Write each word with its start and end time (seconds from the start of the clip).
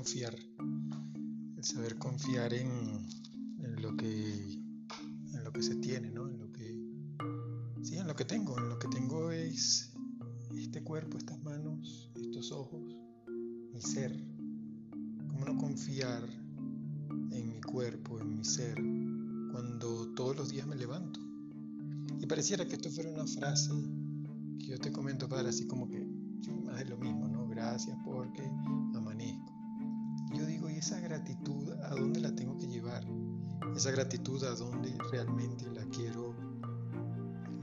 confiar, 0.00 0.34
el 1.58 1.62
saber 1.62 1.98
confiar 1.98 2.54
en, 2.54 3.06
en, 3.58 3.82
lo 3.82 3.94
que 3.98 4.54
en 4.54 5.44
lo 5.44 5.52
que 5.52 5.62
se 5.62 5.76
tiene, 5.76 6.10
¿no? 6.10 6.26
En 6.26 6.38
lo 6.38 6.50
que 6.50 6.74
sí, 7.82 7.98
en 7.98 8.06
lo 8.06 8.16
que 8.16 8.24
tengo, 8.24 8.56
en 8.56 8.70
lo 8.70 8.78
que 8.78 8.88
tengo 8.88 9.30
es 9.30 9.92
este 10.56 10.82
cuerpo, 10.82 11.18
estas 11.18 11.42
manos, 11.42 12.10
estos 12.14 12.50
ojos, 12.50 12.80
mi 13.74 13.82
ser. 13.82 14.18
¿Cómo 15.28 15.44
no 15.44 15.58
confiar 15.58 16.24
en 17.32 17.52
mi 17.52 17.60
cuerpo, 17.60 18.18
en 18.20 18.38
mi 18.38 18.42
ser, 18.42 18.76
cuando 19.52 20.14
todos 20.14 20.34
los 20.34 20.48
días 20.48 20.66
me 20.66 20.76
levanto? 20.76 21.20
Y 22.18 22.24
pareciera 22.24 22.66
que 22.66 22.76
esto 22.76 22.88
fuera 22.88 23.10
una 23.10 23.26
frase 23.26 23.70
que 24.60 24.66
yo 24.66 24.78
te 24.78 24.90
comento, 24.92 25.28
padre, 25.28 25.50
así 25.50 25.66
como 25.66 25.90
que 25.90 26.02
más 26.64 26.78
de 26.78 26.86
lo 26.86 26.96
mismo, 26.96 27.28
¿no? 27.28 27.46
Gracias 27.48 27.98
porque 28.02 28.42
amanezco. 28.94 29.49
Yo 30.32 30.46
digo, 30.46 30.70
¿y 30.70 30.76
esa 30.76 31.00
gratitud 31.00 31.70
a 31.72 31.90
dónde 31.90 32.20
la 32.20 32.34
tengo 32.34 32.56
que 32.56 32.68
llevar? 32.68 33.04
Esa 33.74 33.90
gratitud 33.90 34.42
a 34.44 34.54
dónde 34.54 34.96
realmente 35.10 35.68
la 35.70 35.84
quiero 35.86 36.34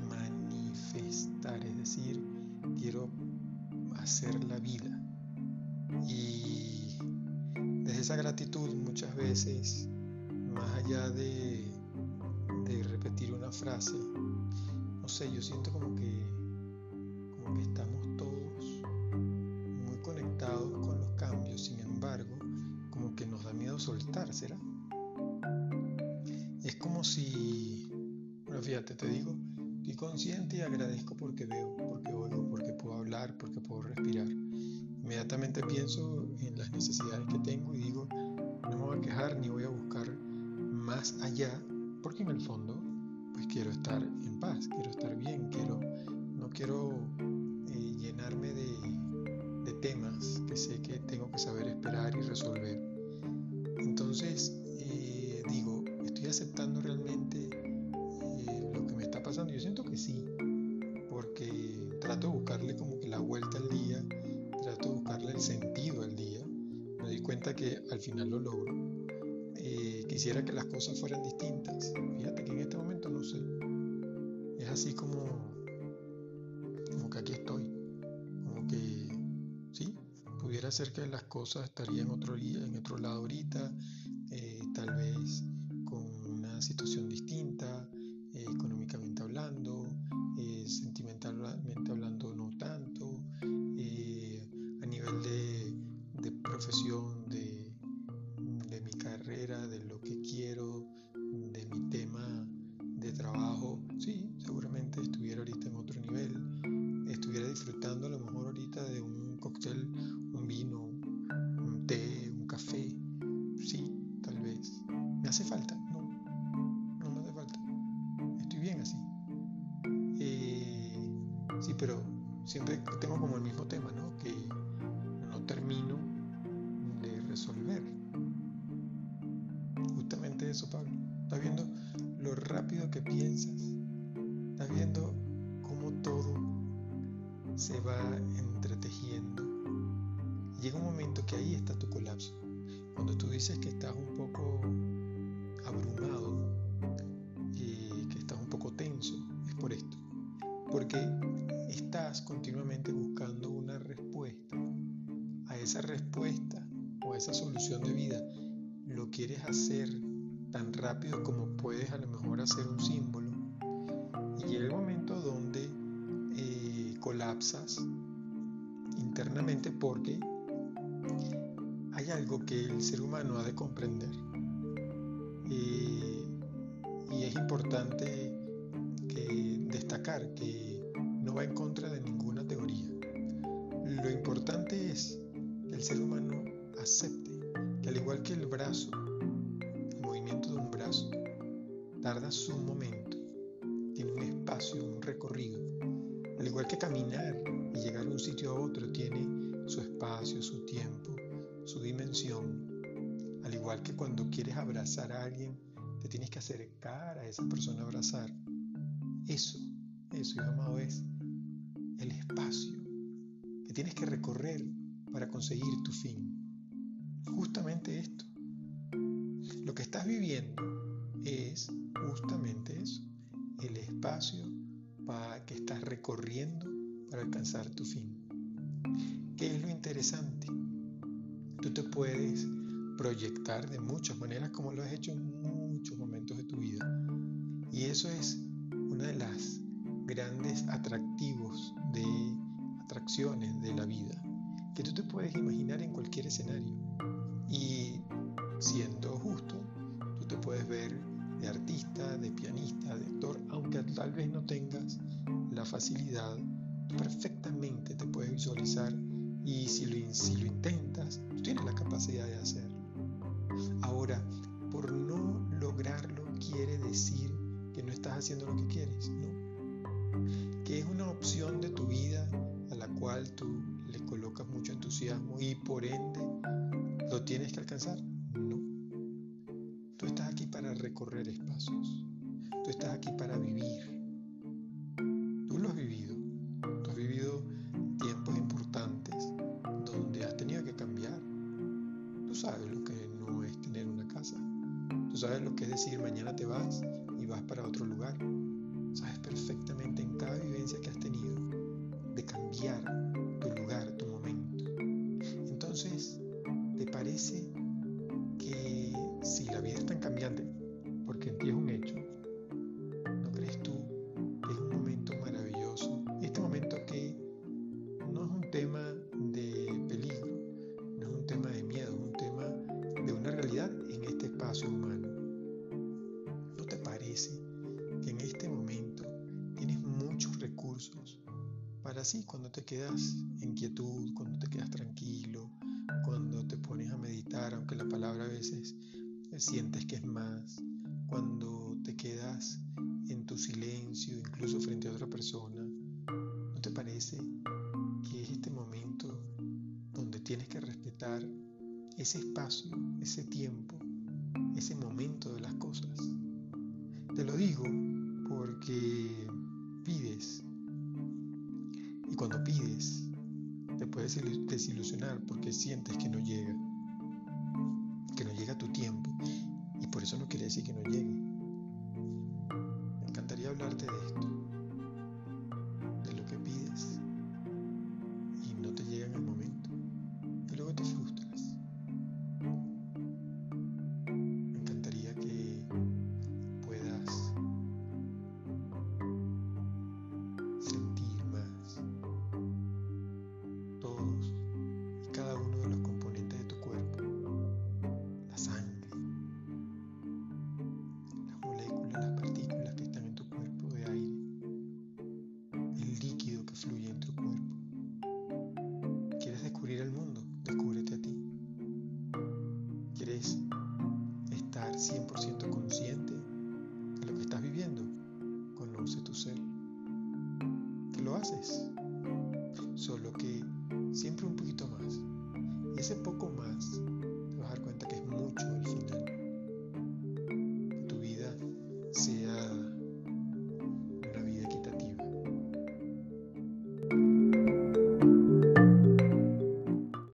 manifestar, 0.07 1.63
es 1.65 1.77
decir, 1.77 2.25
quiero 2.77 3.09
hacer 3.97 4.43
la 4.43 4.59
vida. 4.59 5.01
Y 6.07 6.97
desde 7.83 8.01
esa 8.01 8.15
gratitud 8.15 8.73
muchas 8.75 9.15
veces, 9.15 9.87
más 10.49 10.69
allá 10.83 11.09
de, 11.09 11.71
de 12.65 12.83
repetir 12.83 13.33
una 13.33 13.51
frase, 13.51 13.97
no 15.01 15.07
sé, 15.07 15.31
yo 15.31 15.41
siento 15.41 15.71
como 15.71 15.95
que, 15.95 16.36
soltar, 23.79 24.33
¿será? 24.33 24.57
Es 26.63 26.75
como 26.75 27.03
si, 27.03 27.89
bueno, 28.45 28.61
fíjate, 28.61 28.95
te 28.95 29.07
digo, 29.07 29.35
estoy 29.77 29.95
consciente 29.95 30.57
y 30.57 30.61
agradezco 30.61 31.15
porque 31.15 31.45
veo, 31.45 31.75
porque 31.77 32.13
oigo, 32.13 32.49
porque 32.49 32.73
puedo 32.73 32.97
hablar, 32.97 33.37
porque 33.37 33.61
puedo 33.61 33.83
respirar. 33.83 34.27
Inmediatamente 34.27 35.61
pienso 35.61 36.27
en 36.39 36.57
las 36.57 36.71
necesidades 36.71 37.25
que 37.27 37.39
tengo 37.39 37.73
y 37.73 37.77
digo, 37.77 38.07
no 38.11 38.69
me 38.69 38.75
voy 38.75 38.97
a 38.97 39.01
quejar 39.01 39.37
ni 39.39 39.47
voy 39.47 39.63
a 39.63 39.69
buscar 39.69 40.09
más 40.17 41.13
allá, 41.21 41.51
porque 42.03 42.23
en 42.23 42.29
el 42.29 42.41
fondo 42.41 42.83
pues 43.33 43.47
quiero 43.47 43.71
estar 43.71 44.01
en 44.01 44.39
paz, 44.39 44.67
quiero 44.67 44.89
estar 44.89 45.15
bien, 45.15 45.47
quiero, 45.49 45.79
no 46.35 46.49
quiero 46.49 46.89
eh, 47.69 47.95
llenarme 47.97 48.53
de, 48.53 48.97
temas 49.79 50.41
que 50.47 50.57
sé 50.57 50.81
que 50.81 50.97
tengo 51.01 51.29
que 51.29 51.37
saber 51.37 51.67
esperar 51.67 52.15
y 52.15 52.21
resolver. 52.21 52.81
Entonces 54.19 54.51
eh, 54.79 55.43
digo, 55.47 55.83
¿estoy 56.03 56.25
aceptando 56.25 56.81
realmente 56.81 57.37
eh, 57.51 58.71
lo 58.73 58.87
que 58.87 58.95
me 58.95 59.03
está 59.03 59.21
pasando? 59.21 59.53
Yo 59.53 59.59
siento 59.59 59.83
que 59.83 59.95
sí, 59.95 60.25
porque 61.07 61.99
trato 62.01 62.25
de 62.25 62.33
buscarle 62.33 62.75
como 62.75 62.99
que 62.99 63.09
la 63.09 63.19
vuelta 63.19 63.59
al 63.59 63.69
día, 63.69 64.03
trato 64.63 64.89
de 64.89 64.95
buscarle 64.95 65.33
el 65.33 65.39
sentido 65.39 66.01
al 66.01 66.15
día. 66.15 66.43
Me 67.03 67.11
di 67.11 67.21
cuenta 67.21 67.55
que 67.55 67.77
al 67.91 67.99
final 67.99 68.31
lo 68.31 68.39
logro. 68.39 68.73
quisiera 70.09 70.43
que 70.43 70.51
las 70.51 70.65
cosas 70.65 70.99
fueran 70.99 71.21
distintas. 71.21 71.93
Fíjate 72.17 72.43
que 72.43 72.51
en 72.53 72.57
este 72.57 72.75
momento 72.75 73.09
no 73.09 73.23
sé. 73.23 73.37
Es 74.57 74.67
así 74.67 74.93
como, 74.95 75.25
como 76.89 77.07
que 77.11 77.19
aquí 77.19 77.33
estoy. 77.33 77.67
Como 78.47 78.67
que, 78.67 79.15
sí, 79.73 79.93
pudiera 80.39 80.71
ser 80.71 80.91
que 80.91 81.05
las 81.05 81.23
cosas 81.23 81.65
estarían 81.65 82.07
en 82.07 82.13
otro, 82.13 82.35
en 82.35 82.75
otro 82.77 82.97
lado 82.97 83.19
ahorita, 83.19 83.59
eh, 83.69 83.96
tal 84.87 84.95
vez 84.95 85.43
con 85.83 86.05
una 86.31 86.61
situación 86.61 87.09
distinta, 87.09 87.89
eh, 88.33 88.45
económicamente 88.55 89.21
hablando, 89.21 89.85
eh, 90.37 90.65
sentimentalmente 90.67 91.91
hablando 91.91 92.33
no 92.33 92.55
tanto, 92.57 93.23
a 94.81 94.85
nivel 94.85 95.21
de, 95.21 95.73
de 96.21 96.31
profesión, 96.31 97.27
de, 97.27 97.73
de 98.69 98.81
mi 98.81 98.91
carrera, 98.91 99.67
de 99.67 99.83
lo 99.85 99.99
que 100.01 100.21
quiero, 100.21 100.87
de 101.51 101.65
mi 101.65 101.89
tema 101.89 102.47
de 102.79 103.11
trabajo, 103.11 103.81
sí, 103.99 104.31
seguramente 104.37 105.01
estuviera 105.01 105.39
ahorita 105.39 105.67
en 105.69 105.75
otro 105.75 105.99
nivel, 105.99 107.07
estuviera 107.09 107.47
disfrutando 107.47 108.07
a 108.07 108.09
lo 108.09 108.19
mejor 108.19 108.47
ahorita 108.47 108.83
de 108.85 109.01
un 109.01 109.37
cóctel, 109.37 109.87
¿Me 115.27 115.31
hace 115.31 115.43
falta? 115.43 115.75
No, 115.75 116.01
no 116.99 117.11
me 117.11 117.19
hace 117.19 117.33
falta. 117.33 117.59
Estoy 118.39 118.61
bien 118.61 118.79
así. 118.79 118.95
Eh, 120.21 121.19
sí, 121.59 121.75
pero 121.77 122.01
siempre 122.45 122.81
tengo 123.01 123.19
como 123.19 123.35
el 123.35 123.41
mismo 123.41 123.63
tema, 123.63 123.91
¿no? 123.91 124.15
Que 124.19 124.33
no 125.29 125.41
termino 125.41 125.97
de 127.01 127.19
resolver. 127.23 127.83
Justamente 129.95 130.49
eso, 130.49 130.69
Pablo. 130.69 130.93
¿Estás 131.23 131.41
viendo 131.41 131.67
lo 132.21 132.33
rápido 132.33 132.89
que 132.89 133.01
piensas? 133.01 133.61
¿Estás 134.51 134.69
viendo 134.69 135.13
cómo 135.61 135.91
todo 136.03 136.35
se 137.57 137.81
va 137.81 137.99
entretejiendo? 138.37 139.43
Llega 140.61 140.77
un 140.77 140.85
momento 140.85 141.25
que 141.25 141.35
ahí 141.35 141.55
está 141.55 141.77
tu 141.77 141.89
colapso. 141.89 142.33
Cuando 142.95 143.17
tú 143.17 143.27
dices 143.27 143.59
que 143.59 143.67
estás 143.67 143.93
un 143.93 144.15
poco 144.15 144.61
abrumado, 145.67 146.35
y 147.53 148.07
que 148.09 148.19
estás 148.19 148.39
un 148.39 148.49
poco 148.49 148.73
tenso, 148.73 149.15
es 149.47 149.55
por 149.55 149.73
esto. 149.73 149.97
Porque 150.71 150.97
estás 151.69 152.21
continuamente 152.21 152.91
buscando 152.91 153.49
una 153.49 153.77
respuesta. 153.79 154.57
A 155.47 155.57
esa 155.57 155.81
respuesta 155.81 156.65
o 157.05 157.13
a 157.13 157.17
esa 157.17 157.33
solución 157.33 157.81
de 157.83 157.93
vida 157.93 158.21
lo 158.85 159.09
quieres 159.09 159.43
hacer 159.45 159.89
tan 160.51 160.73
rápido 160.73 161.23
como 161.23 161.45
puedes 161.57 161.91
a 161.91 161.97
lo 161.97 162.07
mejor 162.07 162.41
hacer 162.41 162.67
un 162.67 162.79
símbolo. 162.79 163.31
Y 164.39 164.49
llega 164.49 164.65
el 164.65 164.71
momento 164.71 165.19
donde 165.21 165.69
eh, 166.35 166.95
colapsas 166.99 167.77
internamente 168.97 169.71
porque 169.71 170.19
hay 171.93 172.09
algo 172.11 172.45
que 172.45 172.65
el 172.65 172.81
ser 172.81 173.01
humano 173.01 173.37
ha 173.37 173.43
de 173.43 173.55
comprender. 173.55 174.26
Eh, 175.49 176.25
y 177.11 177.23
es 177.23 177.35
importante 177.35 178.33
que 179.07 179.59
destacar 179.71 180.33
que 180.33 180.91
no 181.21 181.33
va 181.33 181.43
en 181.43 181.53
contra 181.53 181.89
de 181.89 182.01
ninguna 182.01 182.45
teoría. 182.47 182.89
Lo 183.85 184.09
importante 184.09 184.91
es 184.91 185.19
que 185.67 185.75
el 185.75 185.81
ser 185.81 186.01
humano 186.01 186.43
acepte 186.81 187.31
que 187.81 187.89
al 187.89 187.97
igual 187.97 188.21
que 188.21 188.33
el 188.33 188.45
brazo, 188.45 188.89
el 189.61 190.01
movimiento 190.01 190.49
de 190.49 190.57
un 190.57 190.69
brazo, 190.71 191.09
tarda 192.01 192.31
su 192.31 192.57
momento, 192.57 193.17
tiene 193.93 194.11
un 194.13 194.21
espacio, 194.21 194.83
un 194.83 195.01
recorrido. 195.01 195.59
Al 196.39 196.47
igual 196.47 196.67
que 196.67 196.77
caminar 196.77 197.41
y 197.73 197.79
llegar 197.79 198.05
de 198.05 198.11
un 198.11 198.19
sitio 198.19 198.51
a 198.51 198.59
otro 198.59 198.91
tiene 198.91 199.25
su 199.67 199.81
espacio, 199.81 200.41
su 200.41 200.65
tiempo, 200.65 201.15
su 201.65 201.79
dimensión. 201.81 202.76
Al 203.47 203.53
igual 203.53 203.81
que 203.81 203.95
cuando 203.95 204.29
quieres 204.29 204.57
abrazar 204.57 205.09
a 205.13 205.23
alguien, 205.23 205.57
te 206.01 206.09
tienes 206.09 206.29
que 206.29 206.39
acercar 206.39 207.17
a 207.17 207.25
esa 207.29 207.47
persona 207.47 207.79
a 207.79 207.85
abrazar. 207.85 208.29
Eso, 209.25 209.57
eso, 210.11 210.41
amado, 210.41 210.77
es 210.79 211.01
el 211.99 212.11
espacio 212.11 212.77
que 213.65 213.73
tienes 213.73 213.95
que 213.95 214.05
recorrer 214.05 214.61
para 215.13 215.29
conseguir 215.29 215.81
tu 215.85 215.93
fin. 215.93 217.23
Justamente 217.37 217.97
esto. 217.97 218.25
Lo 219.63 219.73
que 219.73 219.83
estás 219.83 220.05
viviendo 220.05 220.61
es 221.23 221.71
justamente 222.05 222.77
eso, 222.81 223.01
el 223.63 223.77
espacio 223.77 224.43
para 225.05 225.45
que 225.45 225.53
estás 225.53 225.79
recorriendo 225.83 226.69
para 227.09 227.21
alcanzar 227.21 227.69
tu 227.69 227.85
fin. 227.85 228.13
¿Qué 229.37 229.55
es 229.55 229.61
lo 229.61 229.69
interesante? 229.69 230.47
Tú 231.61 231.71
te 231.71 231.83
puedes 231.83 232.45
proyectar 232.97 233.69
de 233.69 233.79
muchas 233.79 234.17
maneras 234.17 234.49
como 234.49 234.71
lo 234.73 234.83
has 234.83 234.91
hecho 234.91 235.11
en 235.11 235.41
muchos 235.41 235.97
momentos 235.97 236.37
de 236.37 236.43
tu 236.43 236.57
vida. 236.57 236.85
Y 237.71 237.85
eso 237.85 238.09
es 238.09 238.39
una 238.89 239.05
de 239.05 239.15
las 239.15 239.61
grandes 240.05 240.67
atractivos 240.69 241.75
de 241.93 242.05
atracciones 242.83 243.61
de 243.61 243.73
la 243.73 243.85
vida, 243.85 244.21
que 244.73 244.83
tú 244.83 244.93
te 244.93 245.03
puedes 245.03 245.35
imaginar 245.35 245.81
en 245.81 245.93
cualquier 245.93 246.27
escenario. 246.27 246.73
Y 247.49 248.01
siendo 248.59 249.17
justo, 249.17 249.55
tú 250.19 250.27
te 250.27 250.37
puedes 250.37 250.67
ver 250.67 250.99
de 251.39 251.47
artista, 251.47 252.17
de 252.17 252.31
pianista, 252.31 252.97
de 252.97 253.05
actor, 253.05 253.39
aunque 253.49 253.83
tal 253.83 254.11
vez 254.11 254.29
no 254.29 254.43
tengas 254.45 254.97
la 255.51 255.65
facilidad, 255.65 256.37
perfectamente 256.97 257.95
te 257.95 258.05
puedes 258.05 258.31
visualizar 258.31 258.93
Y 259.43 259.67
si 259.67 259.85
lo, 259.85 260.13
si 260.13 260.35
lo 260.37 260.45
intentas, 260.45 261.21
tú 261.29 261.41
tienes 261.41 261.63
la 261.63 261.73
capacidad 261.73 262.25
de 262.25 262.35
hacerlo. 262.35 262.66
Ahora, 263.81 264.23
por 264.71 264.91
no 264.91 265.47
lograrlo 265.59 266.23
quiere 266.39 266.77
decir 266.77 267.31
que 267.73 267.83
no 267.83 267.91
estás 267.91 268.17
haciendo 268.17 268.45
lo 268.45 268.55
que 268.55 268.67
quieres, 268.67 269.09
¿no? 269.09 270.63
Que 270.63 270.79
es 270.79 270.85
una 270.85 271.09
opción 271.09 271.61
de 271.61 271.69
tu 271.69 271.87
vida 271.87 272.27
a 272.71 272.75
la 272.75 272.87
cual 272.87 273.31
tú 273.33 273.45
le 273.87 273.99
colocas 274.05 274.47
mucho 274.47 274.73
entusiasmo 274.73 275.39
y 275.39 275.55
por 275.55 275.85
ende 275.85 276.19
lo 277.09 277.23
tienes 277.23 277.53
que 277.53 277.59
alcanzar. 277.59 278.01
No. 278.33 278.57
Tú 279.97 280.05
estás 280.05 280.31
aquí 280.31 280.45
para 280.47 280.73
recorrer 280.73 281.27
espacios. 281.27 282.05
Tú 282.63 282.69
estás 282.69 282.93
aquí 282.93 283.09
para 283.17 283.37
vivir. 283.37 283.93
Tú 285.47 285.57
lo 285.57 285.69
has 285.69 285.75
vivido. 285.75 286.15
Tú 286.83 286.89
has 286.89 286.95
vivido 286.95 287.43
tiempos 288.01 288.37
importantes 288.37 289.15
donde 289.85 290.25
has 290.25 290.35
tenido 290.35 290.63
que 290.63 290.75
cambiar. 290.75 291.19
Tú 292.27 292.35
sabes 292.35 292.76
Tú 295.17 295.21
sabes 295.21 295.41
lo 295.41 295.55
que 295.55 295.63
es 295.63 295.71
decir 295.71 295.99
mañana 295.99 296.35
te 296.35 296.45
vas 296.45 296.83
y 297.17 297.25
vas 297.25 297.41
para 297.41 297.65
otro 297.65 297.87
lugar. 297.87 298.15
Sabes 298.93 299.17
perfectamente 299.17 300.03
en 300.03 300.15
cada 300.15 300.37
vivencia 300.37 300.79
que 300.79 300.91
has 300.91 300.99
tenido 300.99 301.33
de 302.13 302.23
cambiar 302.23 302.83
tu 303.39 303.49
lugar, 303.49 303.97
tu 303.97 304.05
momento. 304.05 304.63
Entonces, 305.47 306.21
¿te 306.77 306.85
parece 306.85 307.51
que 308.37 308.93
si 309.23 309.45
la 309.45 309.59
vida 309.59 309.79
es 309.79 309.87
tan 309.87 309.99
cambiante, 309.99 310.43
porque 311.07 311.29
en 311.29 311.37
ti 311.39 311.49
es 311.49 311.55
un 311.55 311.69
hecho, 311.71 311.95
¿no 313.23 313.31
crees 313.31 313.59
tú 313.63 313.73
que 314.45 314.53
es 314.53 314.59
un 314.59 314.69
momento 314.69 315.13
maravilloso? 315.19 316.05
Este 316.21 316.39
momento 316.39 316.77
que 316.85 317.17
no 318.13 318.23
es 318.23 318.31
un 318.35 318.51
tema 318.51 318.93
de 319.15 319.83
peligro, 319.89 320.27
no 320.99 321.07
es 321.07 321.15
un 321.15 321.25
tema 321.25 321.49
de 321.49 321.63
miedo, 321.63 321.91
es 321.91 322.05
un 322.05 322.13
tema 322.13 322.43
de 323.03 323.13
una 323.13 323.31
realidad 323.31 323.71
en 323.89 324.03
este 324.03 324.27
espacio 324.27 324.69
humano. 324.69 324.86
Así 331.99 332.23
cuando 332.23 332.51
te 332.51 332.63
quedas 332.63 333.15
en 333.41 333.53
quietud, 333.53 334.13
cuando 334.13 334.37
te 334.39 334.47
quedas 334.47 334.69
tranquilo, 334.69 335.49
cuando 336.05 336.45
te 336.45 336.57
pones 336.57 336.91
a 336.91 336.97
meditar, 336.97 337.53
aunque 337.53 337.75
la 337.75 337.87
palabra 337.87 338.25
a 338.25 338.27
veces 338.27 338.75
sientes 339.37 339.85
que 339.85 339.95
es 339.95 340.05
más, 340.05 340.61
cuando 341.07 341.77
te 341.83 341.95
quedas 341.95 342.59
en 343.09 343.25
tu 343.25 343.37
silencio, 343.37 344.17
incluso 344.17 344.59
frente 344.59 344.87
a 344.87 344.91
otra 344.91 345.07
persona, 345.07 345.63
¿no 345.63 346.61
te 346.61 346.71
parece 346.71 347.17
que 348.09 348.23
es 348.23 348.29
este 348.29 348.49
momento 348.49 349.23
donde 349.93 350.19
tienes 350.19 350.47
que 350.47 350.59
respetar 350.59 351.23
ese 351.97 352.19
espacio, 352.19 352.71
ese 353.01 353.23
tiempo, 353.23 353.77
ese 354.55 354.75
momento 354.75 355.33
de 355.33 355.41
las 355.41 355.53
cosas? 355.55 355.97
Te 357.15 357.23
lo 357.23 357.35
digo 357.35 357.63
porque 358.29 359.27
pides 359.83 360.43
cuando 362.17 362.43
pides 362.43 363.07
te 363.77 363.85
puedes 363.85 364.19
desilusionar 364.47 365.21
porque 365.27 365.53
sientes 365.53 365.95
que 365.97 366.09
no 366.09 366.17
llega, 366.17 366.53
que 368.15 368.25
no 368.25 368.33
llega 368.33 368.57
tu 368.57 368.67
tiempo 368.69 369.15
y 369.79 369.85
por 369.87 370.01
eso 370.01 370.17
no 370.17 370.27
quiere 370.27 370.45
decir 370.45 370.63
que 370.63 370.73
no 370.73 370.81
llegue. 370.81 371.13
Me 373.01 373.07
encantaría 373.07 373.49
hablarte 373.49 373.85
de 373.85 374.05
esto, 374.07 374.36
100% 414.77 415.49
consciente 415.49 416.13
de 416.13 417.05
lo 417.07 417.15
que 417.15 417.21
estás 417.21 417.41
viviendo? 417.41 417.81
Conoce 418.55 419.01
tu 419.01 419.11
ser. 419.11 419.35
¿Qué 420.93 421.01
lo 421.01 421.15
haces? 421.15 421.65
Solo 422.75 423.11
que 423.13 423.43
siempre 423.91 424.27
un 424.27 424.35
poquito 424.35 424.67
más. 424.67 424.99
Y 425.75 425.79
ese 425.79 425.95
poco 425.95 426.29
más 426.29 426.79